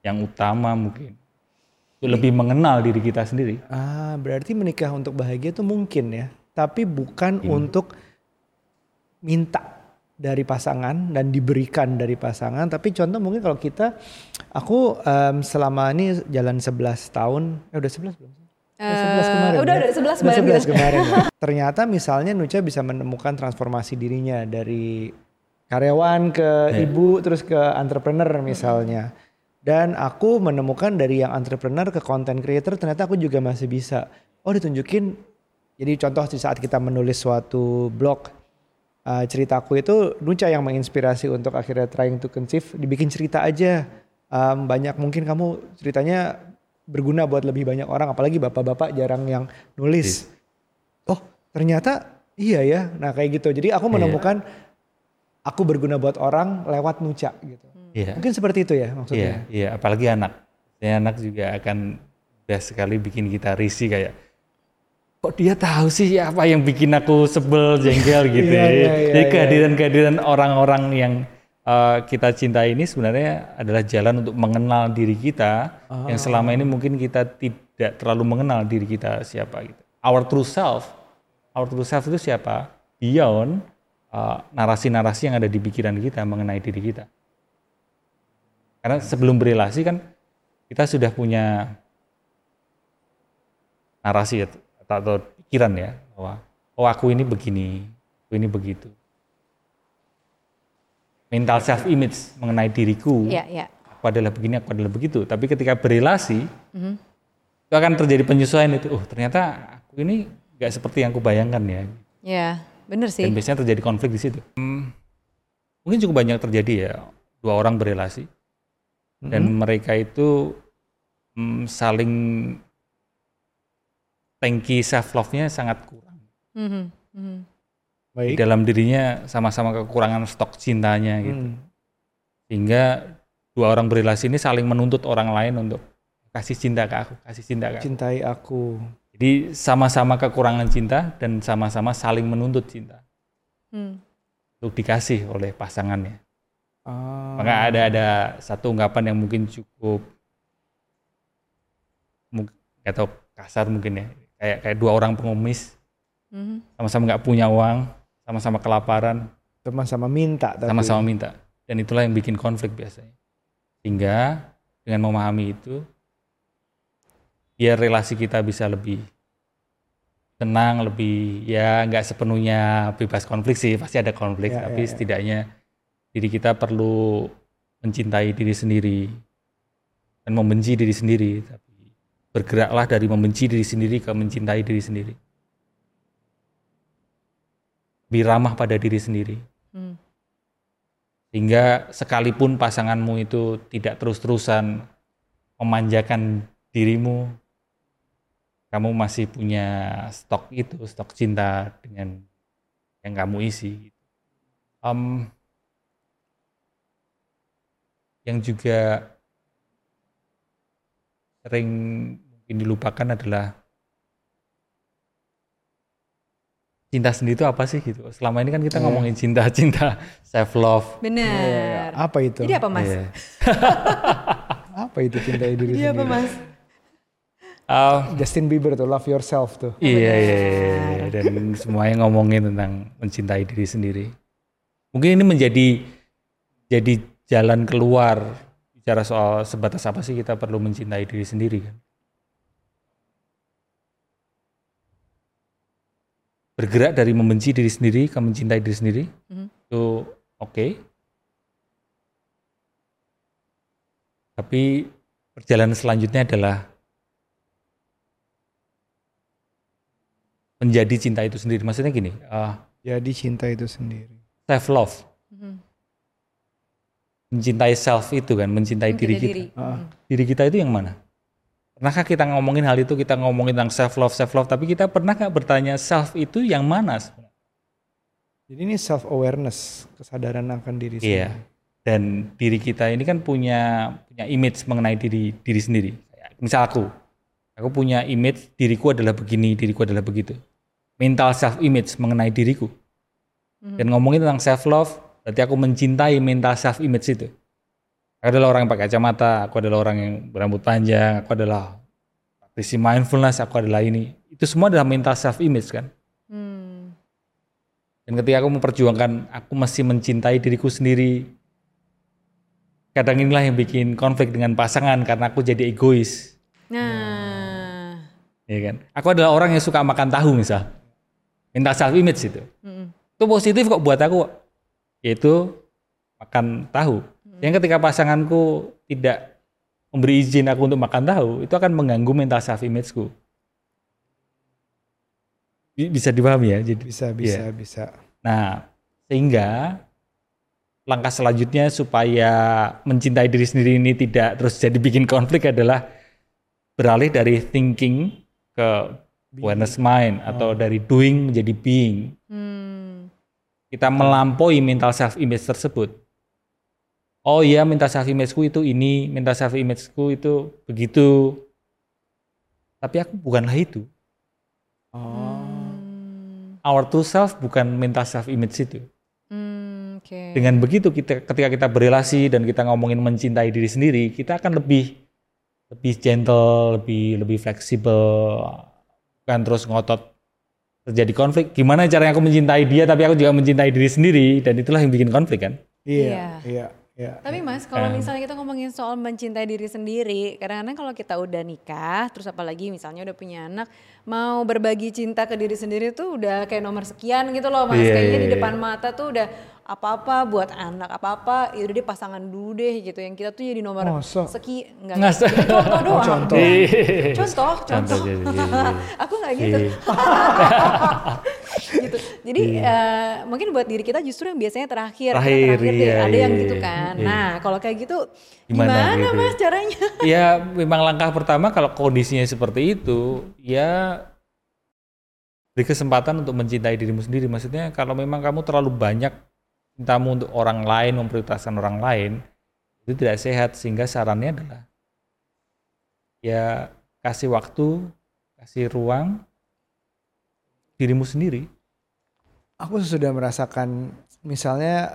[0.00, 1.12] yang utama mungkin.
[1.98, 3.58] Untuk lebih mengenal diri kita sendiri.
[3.66, 7.90] Ah, berarti menikah untuk bahagia itu mungkin ya, tapi bukan untuk
[9.18, 9.82] minta
[10.14, 12.66] dari pasangan dan diberikan dari pasangan.
[12.66, 13.98] Tapi contoh mungkin kalau kita,
[14.50, 18.30] aku em, selama ini jalan 11 tahun, eh udah 11 belum?
[18.30, 18.46] sih?
[18.78, 19.80] Udah 11 Eh, kemarin udah, ya?
[19.82, 20.70] udah 11 Udah kemarin 11 gitu.
[20.70, 21.22] kemarin ya.
[21.42, 25.10] Ternyata misalnya Nucha bisa menemukan transformasi dirinya dari
[25.68, 26.50] karyawan ke
[26.80, 29.12] ibu terus ke entrepreneur misalnya.
[29.60, 34.08] Dan aku menemukan dari yang entrepreneur ke content creator ternyata aku juga masih bisa.
[34.40, 35.12] Oh ditunjukin.
[35.78, 38.32] Jadi contoh di saat kita menulis suatu blog
[39.04, 43.84] uh, ceritaku itu Nucha yang menginspirasi untuk akhirnya trying to conceive dibikin cerita aja.
[44.28, 46.36] Um, banyak mungkin kamu ceritanya
[46.88, 49.44] berguna buat lebih banyak orang apalagi bapak-bapak jarang yang
[49.76, 50.32] nulis.
[51.04, 51.20] Oh
[51.52, 52.08] ternyata
[52.40, 52.88] iya ya.
[52.96, 53.52] Nah kayak gitu.
[53.52, 54.40] Jadi aku menemukan
[55.48, 57.64] aku berguna buat orang lewat Nucha gitu.
[57.96, 58.20] Iya.
[58.20, 59.34] Mungkin seperti itu ya Iya, maksudnya.
[59.48, 60.44] iya, apalagi anak.
[60.78, 61.98] Ya, anak juga akan
[62.44, 64.12] mudah sekali bikin kita risih kayak
[65.18, 68.52] kok dia tahu sih apa yang bikin aku sebel jengkel gitu.
[68.54, 68.68] Ya.
[68.70, 69.30] iya, iya, Jadi iya.
[69.34, 71.12] kehadiran-kehadiran orang-orang yang
[71.66, 75.74] uh, kita cintai ini sebenarnya adalah jalan untuk mengenal diri kita
[76.06, 79.80] yang selama ini mungkin kita tidak terlalu mengenal diri kita siapa gitu.
[80.06, 80.86] Our true self,
[81.50, 82.70] our true self itu siapa?
[83.02, 83.58] Beyond
[84.12, 87.04] uh, narasi-narasi yang ada di pikiran kita mengenai diri kita.
[88.78, 90.00] Karena sebelum berrelasi kan
[90.70, 91.76] kita sudah punya
[94.04, 96.40] narasi atau, atau pikiran ya bahwa
[96.78, 97.84] oh aku ini begini,
[98.26, 98.88] aku ini begitu.
[101.28, 103.66] Mental self image mengenai diriku, Iya, iya.
[103.84, 105.28] aku adalah begini, aku adalah begitu.
[105.28, 106.40] Tapi ketika berrelasi
[107.68, 108.88] itu akan terjadi penyesuaian itu.
[108.88, 110.24] Oh ternyata aku ini
[110.56, 111.80] nggak seperti yang aku bayangkan ya.
[112.24, 112.48] Ya,
[112.88, 113.28] bener sih.
[113.28, 114.40] Dan biasanya terjadi konflik di situ.
[114.56, 114.90] Hmm,
[115.84, 116.92] mungkin cukup banyak terjadi ya
[117.38, 118.26] dua orang berrelasi
[119.22, 120.54] dan mereka itu
[121.34, 122.12] mm, saling
[124.38, 126.18] tangki self love-nya sangat kurang.
[126.54, 126.82] Mhm.
[128.18, 128.34] Di Baik.
[128.38, 131.54] dalam dirinya sama-sama kekurangan stok cintanya gitu.
[131.54, 131.58] Hmm.
[132.50, 133.14] Sehingga
[133.54, 135.82] dua orang berrelasi ini saling menuntut orang lain untuk
[136.34, 137.84] kasih cinta ke aku, kasih cinta ke aku.
[137.86, 138.62] Cintai aku.
[139.18, 143.02] Jadi sama-sama kekurangan cinta dan sama-sama saling menuntut cinta
[143.74, 143.98] Hmm.
[144.62, 146.22] untuk dikasih oleh pasangannya.
[146.86, 147.34] Oh.
[147.34, 148.06] Maka ada ada
[148.38, 150.06] satu ungkapan yang mungkin cukup
[152.30, 152.54] mungkin
[152.86, 154.06] atau kasar mungkin ya.
[154.38, 155.74] Kayak kayak dua orang pengemis
[156.30, 156.78] Mhm.
[156.78, 157.90] sama-sama nggak punya uang,
[158.22, 159.26] sama-sama kelaparan,
[159.66, 160.70] Sama-sama minta tapi.
[160.70, 161.34] sama-sama minta.
[161.66, 163.12] Dan itulah yang bikin konflik biasanya.
[163.82, 164.40] Sehingga
[164.86, 165.84] dengan memahami itu,
[167.58, 169.02] biar relasi kita bisa lebih
[170.38, 174.54] tenang, lebih ya nggak sepenuhnya bebas konflik sih, pasti ada konflik.
[174.54, 174.90] Ya, tapi ya, ya.
[174.94, 175.38] setidaknya
[176.14, 177.26] diri kita perlu
[177.82, 179.00] mencintai diri sendiri
[180.22, 181.32] dan membenci diri sendiri.
[181.42, 181.74] Tapi
[182.30, 185.14] bergeraklah dari membenci diri sendiri ke mencintai diri sendiri.
[188.08, 189.36] Lebih ramah pada diri sendiri
[189.68, 190.00] Hmm.
[191.28, 194.80] sehingga sekalipun pasanganmu itu tidak terus-terusan
[195.60, 197.28] memanjakan dirimu,
[198.68, 199.64] kamu masih punya
[200.12, 202.20] stok itu, stok cinta dengan
[203.00, 203.88] yang kamu isi.
[204.84, 205.24] Em,
[208.22, 209.08] yang juga
[211.40, 211.68] sering
[212.20, 213.56] mungkin dilupakan adalah
[216.88, 218.04] cinta sendiri itu apa sih gitu.
[218.12, 218.84] Selama ini kan kita Iya.
[218.84, 221.92] ngomongin cinta, cinta, self love, Benar.
[221.96, 222.44] Apa itu?
[222.44, 222.88] Jadi apa mas?
[222.88, 223.02] Iya.
[224.78, 226.12] Apa itu cintai diri Jadi apa sendiri?
[226.22, 226.30] mas?
[227.68, 229.76] Ah, Justin Bieber tuh love yourself tuh.
[229.76, 230.58] iya, iya, iya,
[231.04, 231.06] iya.
[231.12, 234.04] dan semuanya ngomongin tentang mencintai diri sendiri.
[234.88, 235.84] Mungkin ini menjadi
[236.64, 236.96] jadi
[237.28, 238.24] jalan keluar
[238.72, 241.76] bicara soal sebatas apa sih kita perlu mencintai diri sendiri kan.
[246.56, 249.46] Bergerak dari membenci diri sendiri ke mencintai diri sendiri Mhm.
[249.68, 250.08] itu
[250.40, 250.66] oke.
[254.34, 254.88] Tapi
[255.34, 256.67] perjalanan selanjutnya adalah
[260.58, 261.62] menjadi cinta itu sendiri.
[261.62, 264.10] Maksudnya gini, ah, Jadi cinta itu sendiri.
[264.44, 264.94] self love,
[265.30, 265.54] Mhm.
[267.28, 269.28] mencintai self itu kan, mencintai diri Mencintai kita.
[269.28, 269.44] diri.
[269.52, 269.80] Mhm.
[270.08, 270.96] Diri kita itu yang mana?
[271.78, 275.14] Pernahkah kita ngomongin hal itu, kita ngomongin tentang self love, self love, tapi kita pernah
[275.14, 276.98] nggak bertanya self itu yang mana?
[276.98, 277.30] sebenarnya?
[278.48, 281.30] Jadi ini self awareness, kesadaran akan diri Iya.
[281.30, 281.56] sendiri.
[281.84, 282.00] Dan
[282.34, 285.90] diri kita ini kan punya punya image mengenai diri diri sendiri.
[286.36, 286.84] Misal aku,
[287.54, 290.34] aku punya image diriku adalah begini, diriku adalah begitu.
[290.98, 292.66] Mental self image mengenai diriku.
[293.62, 293.78] Mhm.
[293.78, 294.90] Dan ngomongin tentang self love,
[295.22, 297.26] berarti aku mencintai mental self image itu.
[298.18, 301.78] Aku adalah orang yang pakai kacamata, aku adalah orang yang berambut panjang, aku adalah
[302.42, 304.10] praktisi mindfulness, aku adalah ini.
[304.26, 305.86] Itu semua adalah mental self image kan.
[306.26, 306.90] Hmm.
[308.02, 311.30] Dan ketika aku memperjuangkan, aku masih mencintai diriku sendiri.
[312.90, 316.34] Kadang inilah yang bikin konflik dengan pasangan karena aku jadi egois.
[316.66, 318.02] Nah.
[318.48, 318.80] Ya kan?
[318.96, 320.77] Aku adalah orang yang suka makan tahu misal.
[321.50, 322.42] Mental self image itu.
[322.60, 322.86] Mhm.
[323.18, 324.30] itu positif kok buat aku
[325.02, 325.50] yaitu
[326.16, 327.02] makan tahu
[327.38, 329.38] yang ketika pasanganku tidak
[329.90, 333.10] memberi izin aku untuk makan tahu itu akan mengganggu mental self imageku
[335.74, 337.54] Bi- bisa dipahami ya jadi Bisa, bisa, Iya.
[337.54, 337.84] bisa.
[338.18, 338.66] nah
[339.06, 339.78] sehingga
[340.84, 342.30] langkah selanjutnya supaya
[342.82, 345.86] mencintai diri sendiri ini tidak terus jadi bikin konflik adalah
[346.74, 348.10] beralih dari thinking
[348.52, 348.68] ke
[349.36, 351.96] awareness mind atau dari doing menjadi being
[352.28, 353.08] Hmm.
[353.68, 355.92] kita melampaui mental self image tersebut.
[357.24, 361.36] Oh iya, mental self imageku itu ini, mental self imageku itu begitu.
[362.80, 363.84] Tapi aku bukanlah itu.
[364.96, 365.00] Oh.
[365.02, 366.56] Hmm.
[366.64, 368.80] Our true self bukan mental self image itu.
[369.28, 370.32] Hmm, Oke.
[370.32, 374.96] Dengan begitu kita ketika kita berrelasi dan kita ngomongin mencintai diri sendiri, kita akan lebih
[375.68, 378.48] lebih gentle, lebih lebih fleksibel,
[379.28, 380.16] bukan terus ngotot
[380.88, 381.52] terjadi konflik.
[381.52, 385.12] Gimana caranya aku mencintai dia tapi aku juga mencintai diri sendiri dan itulah yang bikin
[385.12, 385.60] konflik kan?
[385.84, 387.22] Iya, iya, iya.
[387.22, 392.10] Tapi mas, kalau misalnya kita ngomongin soal mencintai diri sendiri, kadang-kadang kalau kita udah nikah,
[392.10, 393.70] terus apalagi misalnya udah punya anak,
[394.02, 397.78] mau berbagi cinta ke diri sendiri tuh udah kayak nomor sekian gitu loh mas.
[397.78, 398.34] Iya, Kayaknya iya, di iya.
[398.34, 399.26] depan mata tuh udah
[399.68, 403.04] apa-apa buat anak, apa-apa, ya udah deh pasangan dulu deh gitu.
[403.04, 404.24] Yang kita tuh jadi nomor Masa?
[404.24, 405.28] sekian, enggak, Nggak enggak.
[405.28, 406.06] Jadi contoh doang.
[406.08, 406.36] contoh.
[406.40, 407.12] Iya.
[407.12, 408.00] Contoh, contoh.
[408.00, 408.72] iya, iya.
[409.04, 409.58] Aku nggak gitu.
[412.28, 412.36] Iya.
[412.36, 412.44] gitu.
[412.44, 415.80] Jadi eh, mungkin buat diri kita justru yang biasanya terakhir, Terakhir, terakhir deh.
[415.80, 416.64] iya, Ada yang iya, gitu iya.
[416.68, 416.92] kan.
[416.94, 417.06] Iya.
[417.08, 417.98] Nah, kalau kayak gitu
[418.48, 419.16] Gimana gimana, gitu?
[419.16, 419.80] Mas caranya?
[420.12, 424.04] ya memang langkah pertama kalau kondisinya seperti itu ya
[425.56, 429.10] beri kesempatan untuk mencintai dirimu sendiri maksudnya kalau memang kamu terlalu banyak
[429.74, 432.12] cintamu untuk orang lain memprioritaskan orang lain
[432.86, 434.62] itu tidak sehat sehingga sarannya adalah
[436.22, 436.70] ya
[437.02, 437.90] kasih waktu
[438.38, 439.18] kasih ruang
[440.78, 441.50] dirimu sendiri
[442.58, 443.94] Aku sudah merasakan
[444.26, 444.90] misalnya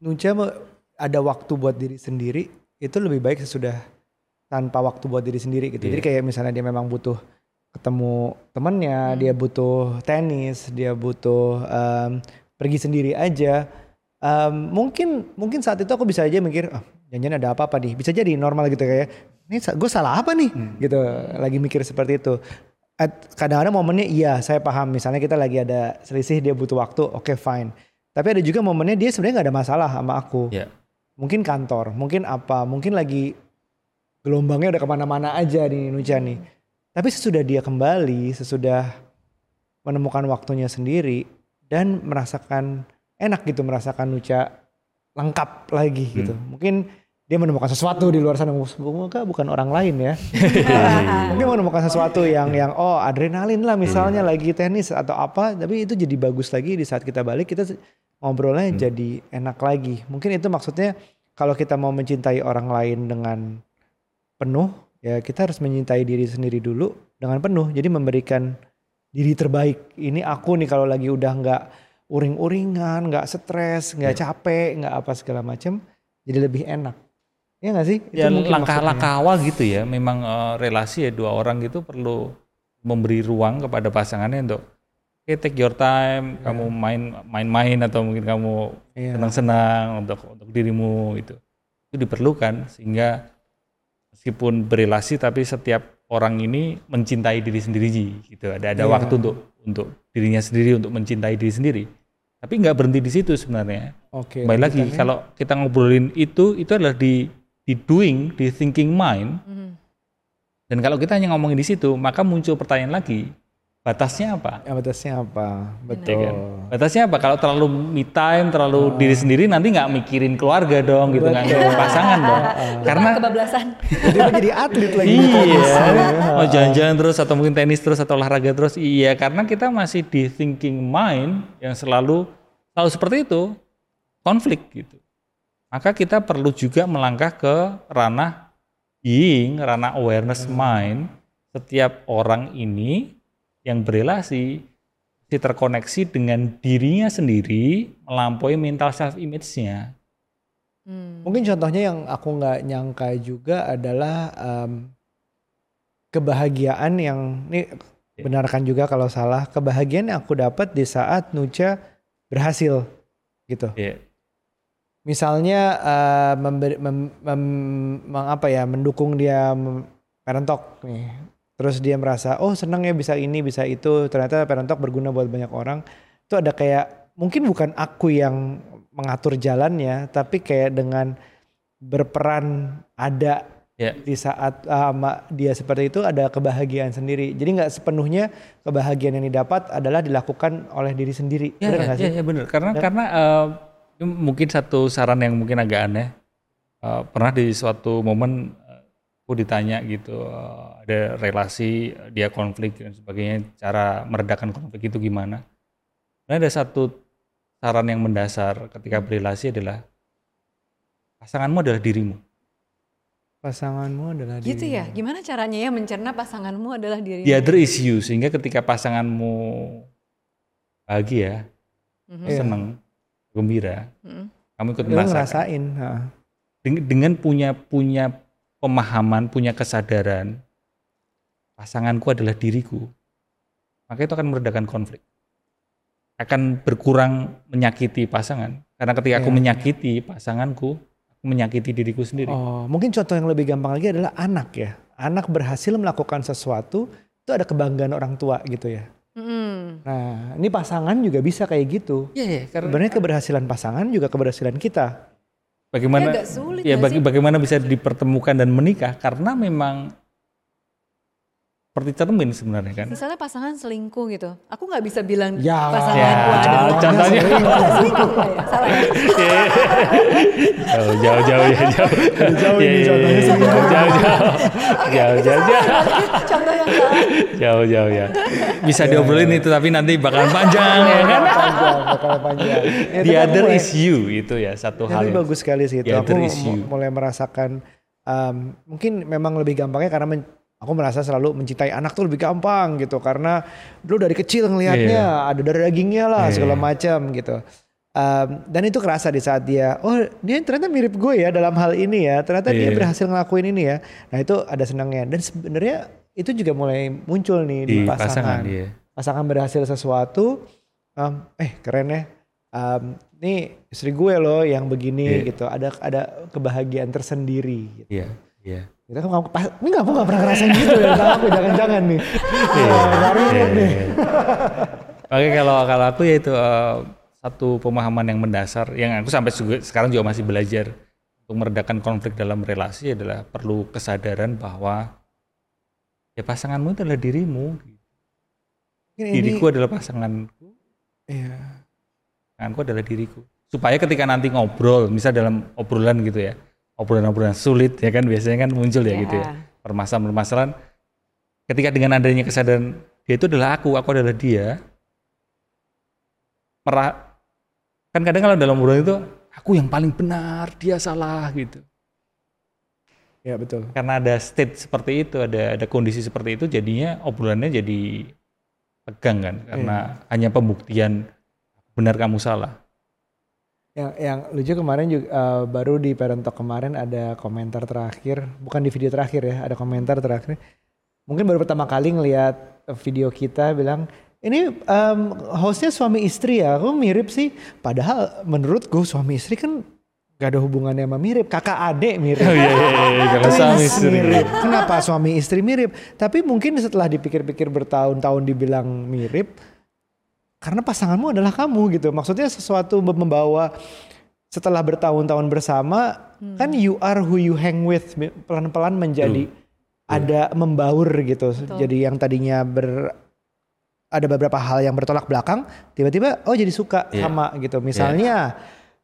[0.00, 0.52] Nucha mau
[0.96, 3.72] ada waktu buat diri sendiri itu lebih baik sesudah
[4.52, 5.88] tanpa waktu buat diri sendiri gitu.
[5.88, 7.16] Jadi kayak misalnya dia memang butuh
[7.76, 12.10] ketemu temennya, dia butuh tenis, dia butuh em,
[12.56, 13.68] pergi sendiri aja.
[14.20, 17.92] Em, mungkin mungkin saat itu aku bisa aja mikir, oh, jangan ada apa-apa nih.
[17.96, 19.08] Bisa jadi normal gitu kayak,
[19.48, 20.52] ini gue salah apa nih?
[20.80, 21.00] Gitu,
[21.36, 22.40] lagi mikir seperti itu.
[22.96, 24.96] At- Kadang-kadang momennya iya, saya paham.
[24.96, 27.72] Misalnya kita lagi ada selisih, dia butuh waktu, oke fine.
[28.16, 30.48] Tapi ada juga momennya dia sebenarnya nggak ada masalah sama aku.
[30.48, 30.72] Ya.
[31.20, 33.36] Mungkin kantor, mungkin apa, mungkin lagi
[34.24, 36.40] gelombangnya udah ke mana-mana aja nih Nucha nih.
[36.96, 38.88] Tapi sesudah dia kembali, sesudah
[39.84, 41.28] menemukan waktunya sendiri
[41.68, 42.88] dan merasakan
[43.20, 44.48] enak gitu merasakan Nucha
[45.12, 46.32] lengkap lagi gitu.
[46.32, 46.88] Mungkin
[47.26, 48.54] dia menemukan sesuatu di luar sana.
[48.70, 50.14] Semoga bukan orang lain ya.
[51.34, 55.58] Mungkin menemukan sesuatu yang yang oh adrenalin lah misalnya lagi tenis atau apa.
[55.58, 57.66] Tapi itu jadi bagus lagi di saat kita balik kita
[58.22, 60.06] ngobrolnya jadi enak lagi.
[60.06, 60.94] Mungkin itu maksudnya
[61.34, 63.38] kalau kita mau mencintai orang lain dengan
[64.38, 64.70] penuh
[65.02, 67.74] ya kita harus mencintai diri sendiri dulu dengan penuh.
[67.74, 68.54] Jadi memberikan
[69.10, 69.98] diri terbaik.
[69.98, 71.62] Ini aku nih kalau lagi udah nggak
[72.06, 75.82] uring-uringan, nggak stres, nggak capek, nggak apa segala macam,
[76.22, 77.05] jadi lebih enak.
[77.66, 77.98] Iya nggak sih?
[78.14, 79.82] Ya mungkin langkah-langkah awal gitu ya.
[79.82, 82.30] Memang eh, relasi ya dua orang gitu perlu
[82.86, 84.62] memberi ruang kepada pasangannya untuk
[85.26, 88.54] Oke, take your time, kamu main main-main atau mungkin kamu
[88.94, 89.18] Iya.
[89.18, 91.34] senang-senang untuk untuk dirimu itu.
[91.90, 93.26] Itu diperlukan sehingga
[94.14, 95.82] meskipun berelasi tapi setiap
[96.14, 97.90] orang ini mencintai diri sendiri
[98.22, 98.54] gitu.
[98.54, 98.92] Ada ada Iya.
[98.94, 101.84] waktu untuk untuk dirinya sendiri untuk mencintai diri sendiri.
[102.38, 103.98] Tapi nggak berhenti di situ sebenarnya.
[104.14, 104.46] Oke.
[104.46, 104.94] Kembali lagi lanjutannya.
[104.94, 107.26] kalau kita ngobrolin itu itu adalah di
[107.66, 109.42] di doing, di thinking mind.
[109.42, 109.68] Mhm.
[110.66, 113.30] Dan kalau kita hanya ngomongin di situ, maka muncul pertanyaan lagi,
[113.86, 114.66] batasnya apa?
[114.66, 115.48] Ya, batasnya apa?
[115.70, 116.18] Ya Betul.
[116.18, 116.34] kan?
[116.74, 117.16] Batasnya apa?
[117.22, 121.70] Kalau terlalu me time, terlalu diri sendiri nanti nggak mikirin keluarga dong, gitu nggak mikirin
[121.78, 122.42] pasangan dong.
[122.82, 123.66] Karena kebablasan.
[124.10, 125.14] Jadi jadi atlet lagi.
[125.14, 125.78] iya,
[126.34, 130.26] mau jalan-jalan terus atau mungkin tenis terus atau olahraga terus, iya karena kita masih di
[130.26, 132.26] thinking mind yang selalu
[132.74, 133.54] selalu seperti itu,
[134.26, 134.98] konflik gitu.
[135.72, 137.56] Maka kita perlu juga melangkah ke
[137.90, 138.54] ranah
[139.02, 141.10] being, ranah awareness mind.
[141.52, 143.16] Setiap orang ini
[143.66, 144.62] yang berelasi
[145.26, 149.90] si terkoneksi dengan dirinya sendiri melampaui mental self image-nya.
[150.86, 151.26] Hmm.
[151.26, 154.86] Mungkin contohnya yang aku nggak nyangka juga adalah em,
[156.14, 157.66] kebahagiaan yang ini
[158.16, 158.24] Ya.
[158.24, 161.76] benarkan juga kalau salah kebahagiaan yang aku dapat di saat Nucha
[162.32, 162.88] berhasil
[163.44, 163.68] gitu.
[163.76, 164.00] Ya.
[165.06, 169.86] Misalnya eh, memberi, mem, mem- meng- apa ya mendukung dia mem-
[170.26, 171.14] parent talk nih.
[171.56, 174.10] Terus dia merasa oh senang ya bisa ini bisa itu.
[174.10, 175.86] Ternyata parent talk berguna buat banyak orang.
[176.26, 178.58] Itu ada kayak mungkin bukan aku yang
[178.90, 181.14] mengatur jalannya, tapi kayak dengan
[181.78, 183.92] berperan ada Ya.
[183.92, 187.36] di saat uh, dia seperti itu ada kebahagiaan sendiri.
[187.36, 188.32] Jadi nggak sepenuhnya
[188.64, 191.52] kebahagiaan yang didapat adalah dilakukan oleh diri sendiri.
[191.60, 192.12] Ya, nggak ya, sih?
[192.16, 192.48] ya benar.
[192.48, 193.46] Karena karena eh,
[193.96, 196.08] ini mungkin satu saran yang mungkin agak aneh.
[196.78, 198.82] Eh, pernah di suatu momen eh,
[199.24, 205.40] aku ditanya gitu, eh, ada relasi dia konflik dan sebagainya, cara meredakan konflik itu gimana?
[206.28, 206.92] Nah, ada satu
[207.56, 209.80] saran yang mendasar ketika berrelasi adalah
[211.16, 212.16] pasanganmu adalah dirimu.
[213.40, 214.76] Pasanganmu adalah Gitu diri.
[214.76, 214.84] ya.
[214.90, 217.22] Gimana caranya ya mencerna pasanganmu adalah diri.
[217.22, 219.32] The other is you sehingga ketika pasanganmu
[220.84, 221.46] bahagia,
[222.06, 222.26] Mhm.
[222.26, 222.42] Iya.
[223.36, 224.24] Gembira, Mhm.
[224.56, 225.08] kamu ikut merasakan.
[225.12, 225.62] ngerasain.
[225.76, 225.90] ha.
[226.64, 228.10] Dengan punya punya
[228.58, 230.40] pemahaman, punya kesadaran,
[231.54, 232.88] pasanganku adalah diriku,
[233.86, 235.04] maka itu akan meredakan konflik.
[236.16, 238.64] Akan berkurang menyakiti pasangan.
[238.80, 239.36] Karena ketika aku Iya.
[239.36, 240.80] menyakiti pasanganku,
[241.12, 242.32] aku menyakiti diriku sendiri.
[242.32, 244.80] Oh, mungkin contoh yang lebih gampang lagi adalah anak ya.
[244.96, 246.88] Anak berhasil melakukan sesuatu
[247.20, 248.88] itu ada kebanggaan orang tua gitu ya.
[249.86, 252.10] Nah, ini pasangan juga bisa kayak gitu.
[252.10, 255.14] Iya, iya, karena Sebenarnya keberhasilan pasangan juga keberhasilan kita.
[255.66, 257.04] bagaimana Ya sulit ya bagi, sih?
[257.04, 259.92] bagaimana bisa dipertemukan dan menikah karena memang
[261.76, 262.86] seperti cermin sebenarnya kan.
[262.88, 264.32] Misalnya pasangan selingkuh gitu.
[264.48, 267.20] Aku nggak bisa bilang Ya, pasangan ya, gua ada contohnya.
[267.68, 268.42] selingkuh ya?
[268.48, 268.80] Salah ya?
[270.66, 271.92] jauh jauh jauh ya jauh
[272.32, 273.90] Jauh ini Iya, iya, contohnya iya, jauh jauh jauh
[274.88, 275.44] jauh jauh jauh
[276.24, 276.96] Contoh yang salah.
[277.36, 278.06] jauh jauh ya
[278.64, 282.48] bisa diobrolin itu tapi nanti bakalan panjang ya kan panjang, bakal panjang.
[282.48, 285.84] Ya, the aku other is you itu ya satu hal tapi yang bagus sekali sih
[285.84, 285.92] itu.
[285.92, 286.16] Aku
[286.66, 287.60] mulai merasakan
[288.02, 292.80] um, mungkin memang lebih gampangnya karena men- aku merasa selalu mencintai anak tuh lebih gampang
[292.80, 293.44] gitu karena
[293.84, 296.62] dulu dari kecil ngelihatnya ada darah dagingnya lah Iya, segala iya.
[296.64, 297.36] macam gitu.
[297.96, 301.72] Um, dan itu kerasa di saat dia, oh dia ternyata mirip gue ya dalam hal
[301.72, 302.76] ini ya, ternyata dia Iya.
[302.76, 303.76] berhasil ngelakuin ini ya.
[304.12, 305.76] Nah itu ada senangnya dan sebenarnya
[306.12, 308.04] itu juga mulai muncul nih di, di pasangan.
[308.12, 308.66] pasangan dia.
[308.92, 310.44] Pasangan berhasil sesuatu,
[310.92, 312.02] um, eh keren ya.
[312.52, 315.32] Um, nih istri gue loh yang begini Iya.
[315.32, 315.44] gitu.
[315.48, 316.00] Ada ada
[316.36, 317.80] kebahagiaan tersendiri.
[317.80, 317.88] Gitu.
[317.96, 318.12] Iya,
[318.46, 318.62] iya.
[318.86, 320.86] Kita kan nggak- pas- ini nggak aku nggak pernah ngerasain gitu ya.
[320.94, 322.00] Tentang aku jangan-jangan nih.
[322.54, 322.70] Iya.
[322.86, 323.70] Nggak relate nih.
[325.06, 326.76] Oke kalau kalau aku ya itu eh,
[327.18, 330.70] satu pemahaman yang mendasar yang aku sampai juga- sekarang juga masih belajar
[331.22, 334.94] untuk meredakan konflik dalam relasi adalah perlu kesadaran bahwa
[336.14, 337.46] ya pasanganmu itu adalah dirimu,
[338.96, 340.54] Ini- diriku adalah pasanganku,
[341.04, 341.34] Iya.
[342.32, 343.20] pasanganku adalah diriku.
[343.46, 346.34] Supaya ketika nanti ngobrol, misal dalam obrolan gitu ya,
[346.76, 349.00] obrolan-obrolan sulit ya kan biasanya kan muncul ya Ya.
[349.04, 349.26] gitu ya,
[349.64, 350.52] permasalahan-permasalahan.
[351.48, 354.58] Ketika dengan adanya kesadaran dia itu adalah aku, aku adalah dia,
[356.66, 357.16] merah
[357.94, 358.96] kan kadang kalau dalam obrolan itu
[359.30, 361.62] aku yang paling benar dia salah gitu
[363.26, 363.66] Ya betul.
[363.74, 368.06] karena ada state seperti itu ada ada kondisi seperti itu jadinya obrolannya jadi
[368.86, 369.76] tegang kan karena
[370.10, 371.10] hanya pembuktian
[371.74, 372.62] benar kamu salah
[373.76, 378.64] Yang yang lucu kemarin juga eh, baru di Parent Talk kemarin ada komentar terakhir, bukan
[378.64, 380.40] di video terakhir ya, ada komentar terakhir.
[381.04, 383.84] Mungkin baru pertama kali ngelihat video kita bilang
[384.24, 385.00] ini em,
[385.38, 387.30] hostnya suami istri ya, aku mirip sih.
[387.60, 389.60] Padahal menurutku suami istri kan
[390.16, 392.24] gak ada hubungannya sama mirip, kakak adik mirip.
[392.24, 394.26] oh iya iya, iya Twins suami istri mirip.
[394.40, 395.70] Kenapa suami istri mirip?
[396.00, 399.36] Tapi mungkin setelah dipikir-pikir bertahun-tahun dibilang mirip,
[400.40, 401.88] karena pasanganmu adalah kamu gitu.
[401.90, 403.56] Maksudnya sesuatu membawa
[404.28, 407.96] setelah bertahun-tahun bersama, kan you are who you hang with.
[408.28, 409.30] Pelan-pelan menjadi
[409.88, 411.32] ada membaur gitu.
[411.32, 412.92] Jadi yang tadinya ber
[413.86, 417.06] ada beberapa hal yang bertolak belakang, tiba-tiba oh jadi suka Iya.
[417.06, 417.62] sama gitu.
[417.62, 418.34] Misalnya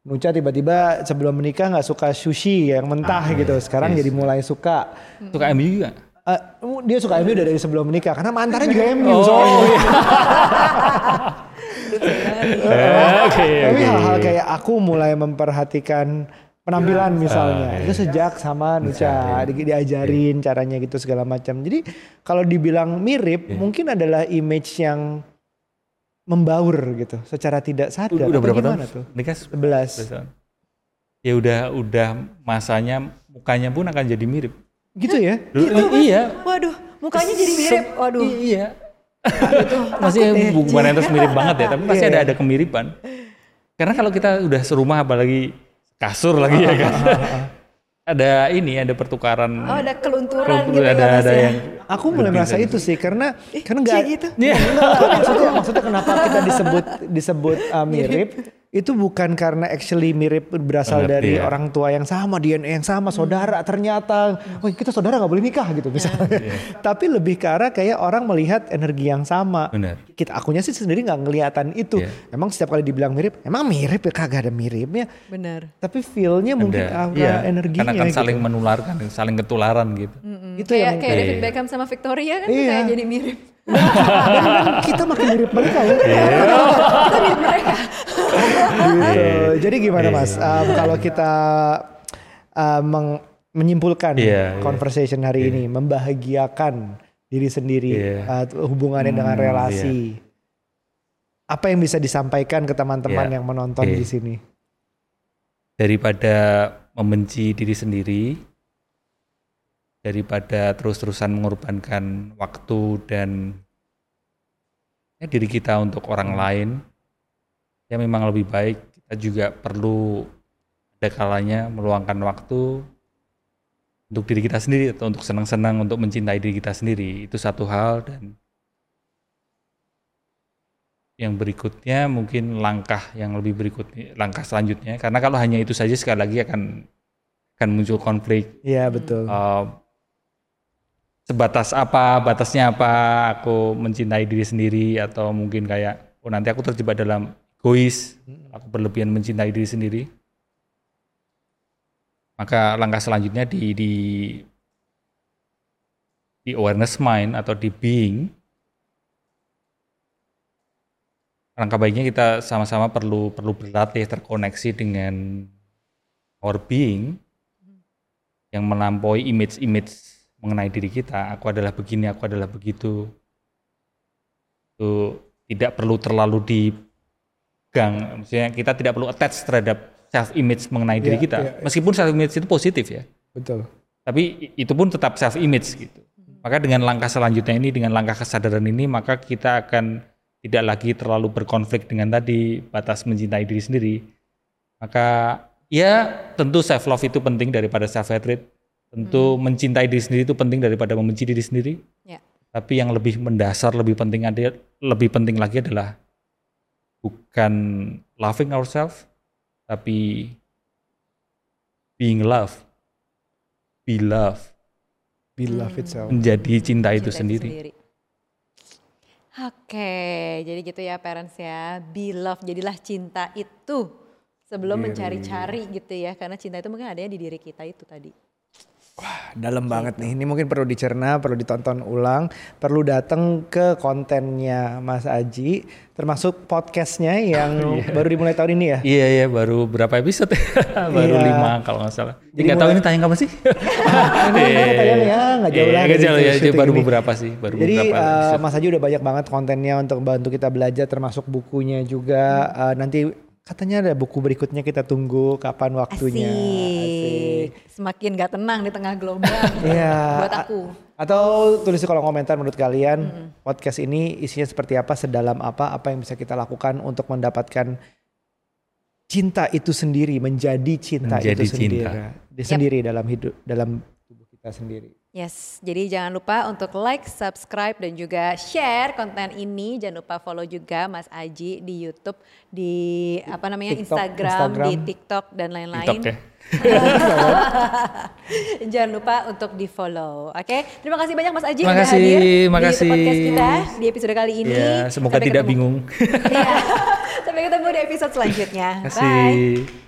[0.03, 3.55] Nucha tiba-tiba sebelum menikah nggak suka sushi yang mentah gitu.
[3.63, 4.03] Sekarang yes.
[4.03, 4.91] jadi mulai suka.
[5.31, 5.91] suka MU juga
[6.23, 6.39] Eh,
[6.85, 9.55] dia suka MU udah dari sebelum menikah karena mantannya juga MU oh soalnya.
[9.59, 9.77] iya
[11.93, 16.27] Eh, oke Tapi oke hal-hal kayak aku mulai memperhatikan
[16.61, 17.67] penampilan misalnya.
[17.69, 17.83] Ah, iya.
[17.83, 19.13] Itu sejak sama Nucha
[19.45, 21.59] di- diajarin caranya gitu segala macam.
[21.59, 21.83] Jadi
[22.21, 23.55] kalau dibilang mirip Iya.
[23.55, 25.21] mungkin adalah image yang
[26.23, 28.15] membaur gitu secara tidak sadar.
[28.25, 29.03] udah berapa tahun tuh?
[29.11, 30.07] nikah 11.
[30.07, 30.27] 11 tahun.
[31.19, 32.07] ya udah udah
[32.41, 32.95] masanya
[33.27, 34.55] mukanya pun akan jadi mirip
[34.93, 35.35] Gitu ya?
[35.49, 37.85] Dulu- iya Waduh, mukanya jadi mirip.
[37.95, 38.21] Waduh.
[38.21, 38.65] I- iya
[40.03, 42.25] masih bukan yang terus mirip banget ya tapi pasti Iya, ada iya.
[42.27, 42.85] ada kemiripan
[43.73, 45.55] karena kalau kita udah serumah apalagi
[45.95, 46.93] kasur lagi ya kan
[48.11, 51.39] ada ini ada pertukaran Oh, ada kelunturan gitu ada ya, Mas ada ya.
[51.41, 54.27] yang Aku mulai merasa itu sih karena karena nggak gitu.
[54.35, 54.55] Iya.
[54.55, 58.29] Enggak, maksudnya maksudnya kenapa kita disebut disebut uh, mirip
[58.73, 61.45] itu bukan karena actually mirip berasal dari iya.
[61.45, 65.69] orang tua yang sama, DNA yang sama, saudara ternyata, oh kita saudara nggak boleh nikah
[65.77, 66.41] gitu misalnya.
[66.81, 69.69] Tapi lebih ke arah kayak orang melihat energi yang sama.
[69.69, 72.01] benar Kita akunya sih sendiri nggak ngeliatan itu.
[72.01, 72.33] Iya.
[72.33, 75.05] Emang setiap kali dibilang mirip, emang mirip ya kagak ada miripnya.
[75.29, 75.69] Benar.
[75.77, 78.17] Tapi feelnya mungkin ada ada iya energinya karena kan gitu.
[78.17, 80.17] saling menularkan saling ketularan gitu
[80.57, 81.41] Itu kayak yang kayak David Iya.
[81.45, 82.69] Beckham sama Victoria kan Iya.
[82.69, 83.52] kayak jadi mirip.
[84.83, 85.95] Kita makin mirip mereka ya.
[85.95, 87.73] Kita mirip mereka.
[88.83, 89.51] gitu.
[89.61, 90.35] Jadi gimana mas?
[90.35, 91.31] Um, kalau kita
[92.51, 93.21] um, meng-
[93.53, 94.61] menyimpulkan Iya, iya.
[94.61, 96.97] conversation hari ini, membahagiakan
[97.29, 98.19] diri sendiri, Iya.
[98.25, 100.17] uh, hubungannya dengan Hmm, relasi.
[101.45, 103.33] Apa yang bisa disampaikan ke teman-teman Iya.
[103.39, 103.95] yang menonton Oke.
[103.95, 104.35] di sini?
[105.73, 108.37] daripada membenci diri sendiri
[110.03, 113.55] daripada terus-terusan mengorbankan waktu dan
[115.17, 116.69] ya, diri kita untuk orang lain
[117.87, 120.27] ya memang lebih baik kita juga perlu
[120.99, 122.83] ada kalanya meluangkan waktu
[124.13, 127.25] untuk diri kita sendiri atau untuk senang-senang untuk mencintai diri kita sendiri.
[127.25, 128.37] Itu satu hal dan
[131.17, 134.95] yang berikutnya mungkin langkah yang lebih berikutnya langkah selanjutnya.
[134.95, 136.87] Karena kalau hanya itu saja sekali lagi akan
[137.59, 138.63] akan muncul konflik.
[138.63, 139.27] Iya betul.
[139.27, 139.63] Eh,
[141.33, 142.91] sebatas apa batasnya apa
[143.33, 148.21] aku mencintai diri sendiri atau mungkin kayak oh nanti aku terjebak dalam egois
[148.53, 150.01] aku berlebihan mencintai diri sendiri.
[152.37, 153.93] Maka langkah selanjutnya di di
[156.45, 158.29] di awareness mind atau di being
[161.57, 165.45] langkah baiknya kita sama-sama perlu perlu berlatih terkoneksi dengan
[166.45, 167.17] our being
[168.53, 170.12] yang melampaui image-image
[170.43, 171.31] mengenai diri kita.
[171.39, 173.07] Aku adalah begini, aku adalah begitu.
[174.75, 175.15] Itu
[175.47, 176.61] tidak perlu terlalu di
[177.71, 179.77] pegang, maksudnya kita tidak perlu attach terhadap
[180.13, 181.37] self image mengenai diri Iya, kita.
[181.41, 181.61] iya, iya.
[181.65, 183.01] Meskipun self image itu positif ya,
[183.33, 183.65] Betul.
[184.05, 185.99] tapi itu pun tetap self image gitu.
[186.43, 190.03] Maka dengan langkah selanjutnya ini, dengan langkah kesadaran ini, maka kita akan
[190.43, 193.95] tidak lagi terlalu berkonflik dengan tadi batas mencintai diri sendiri.
[194.77, 195.39] Maka
[195.71, 198.43] ya tentu self love itu penting daripada self hatred.
[198.93, 201.73] Tentu mencintai diri sendiri itu penting daripada membenci diri sendiri.
[202.05, 202.21] Ya.
[202.53, 205.97] Tapi yang lebih mendasar, lebih penting ada, lebih penting lagi adalah
[207.01, 207.53] bukan
[208.21, 209.09] loving ourselves,
[209.65, 210.29] tapi
[211.97, 212.53] being love,
[213.81, 214.53] be love,
[215.33, 216.13] Be love itself.
[216.13, 217.73] menjadi cinta itu Cinta sendiri.
[219.33, 221.81] Oke, jadi gitu ya parents ya.
[221.81, 223.89] Be love, jadilah cinta itu
[224.45, 226.13] sebelum mencari-cari gitu ya.
[226.13, 228.13] Karena cinta itu mungkin adanya di diri kita itu tadi.
[229.33, 230.13] Dalam banget nih.
[230.13, 237.17] Ini mungkin perlu dicerna, perlu ditonton ulang, perlu datang ke kontennya Mas Aji, termasuk podcastnya
[237.17, 237.57] yang
[237.97, 238.79] baru dimulai tahun ini ya.
[238.85, 240.37] Iya iya baru berapa episode?
[240.93, 241.25] baru Iya.
[241.25, 242.21] lima kalau nggak salah.
[242.29, 243.29] Jadi nggak tahu ini tayang kapan sih?
[244.29, 244.45] Ini
[244.77, 246.33] tayang ya, nggak jauh Iya, lah nggak dari jauh ya.
[246.37, 246.79] Jadi baru ini.
[246.79, 247.97] beberapa sih, baru Jadi beberapa.
[247.97, 248.37] eh.
[248.37, 252.25] Mas Aji udah banyak banget kontennya untuk bantu kita belajar termasuk bukunya juga.
[252.53, 252.99] Eh, nanti
[253.43, 256.31] katanya ada buku berikutnya kita tunggu kapan waktunya.
[256.31, 257.47] Asik.
[257.75, 259.51] Semakin gak tenang di tengah gelombang.
[259.67, 259.95] Iya.
[260.23, 260.59] Buat aku.
[260.95, 261.23] Atau
[261.67, 265.99] tulis di kolom komentar menurut kalian podcast ini isinya seperti apa, sedalam apa, apa yang
[266.05, 267.75] bisa kita lakukan untuk mendapatkan
[269.11, 271.91] cinta itu sendiri, menjadi cinta Menjadi itu sendiri, cinta.
[272.31, 274.89] di sendiri dalam hidup, dalam tubuh kita sendiri.
[275.13, 279.77] Yes, jadi jangan lupa untuk like, subscribe, dan juga share konten ini.
[279.77, 282.17] Jangan lupa follow juga Mas Aji di YouTube,
[282.49, 282.73] di
[283.29, 284.65] apa namanya TikTok, Instagram, Instagram.
[284.65, 285.99] di TikTok dan TikTok lain-lain.
[286.01, 286.15] ya.
[288.73, 290.33] Jangan lupa untuk di follow.
[290.33, 292.81] Oke, terima kasih banyak Mas Aji udah Makasih, hadir makasih.
[292.81, 294.49] di podcast kita di episode kali ini.
[294.49, 295.51] Ya, semoga Sampai tidak ketemu.
[295.53, 295.75] bingung.
[296.33, 296.53] Iya.
[297.21, 298.69] Sampai ketemu di episode selanjutnya.
[298.81, 299.61] Terima Bye.
[299.61, 299.82] kasih.